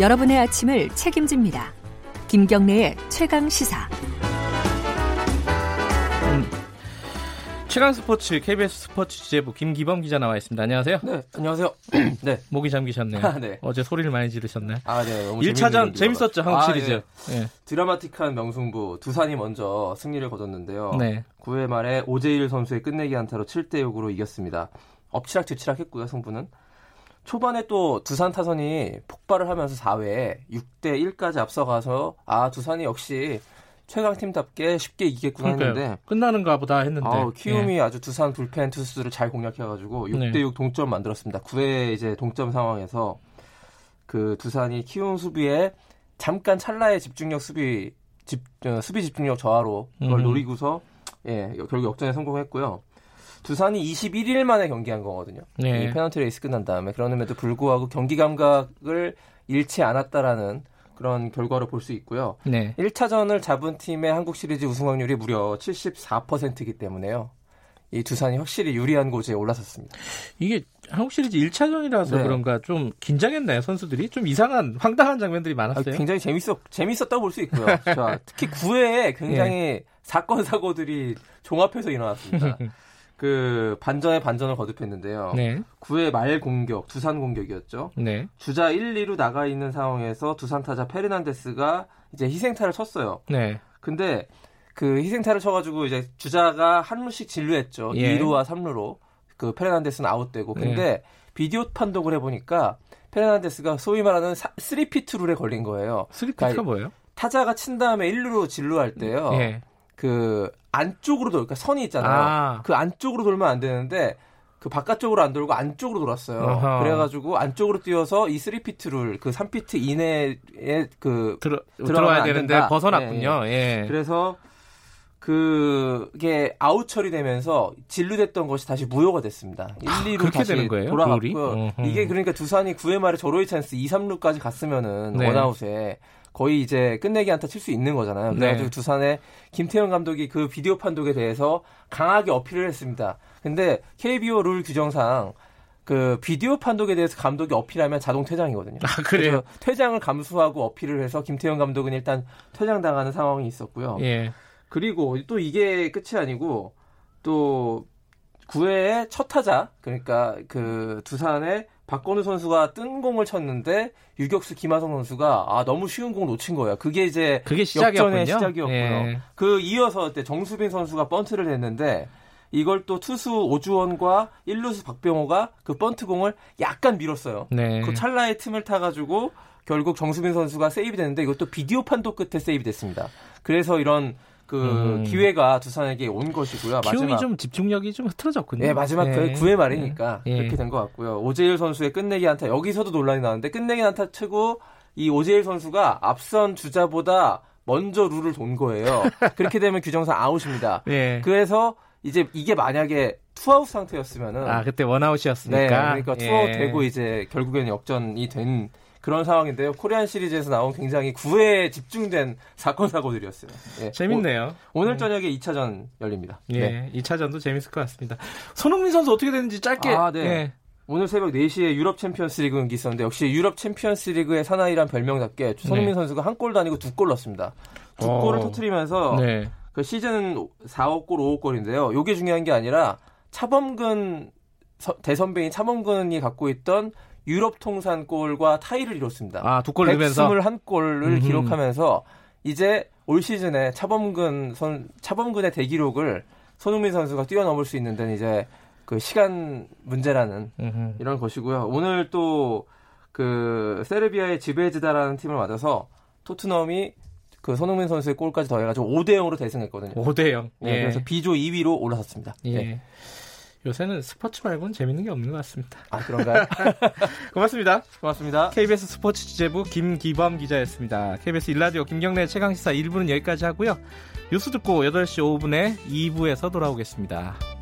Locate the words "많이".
14.10-14.30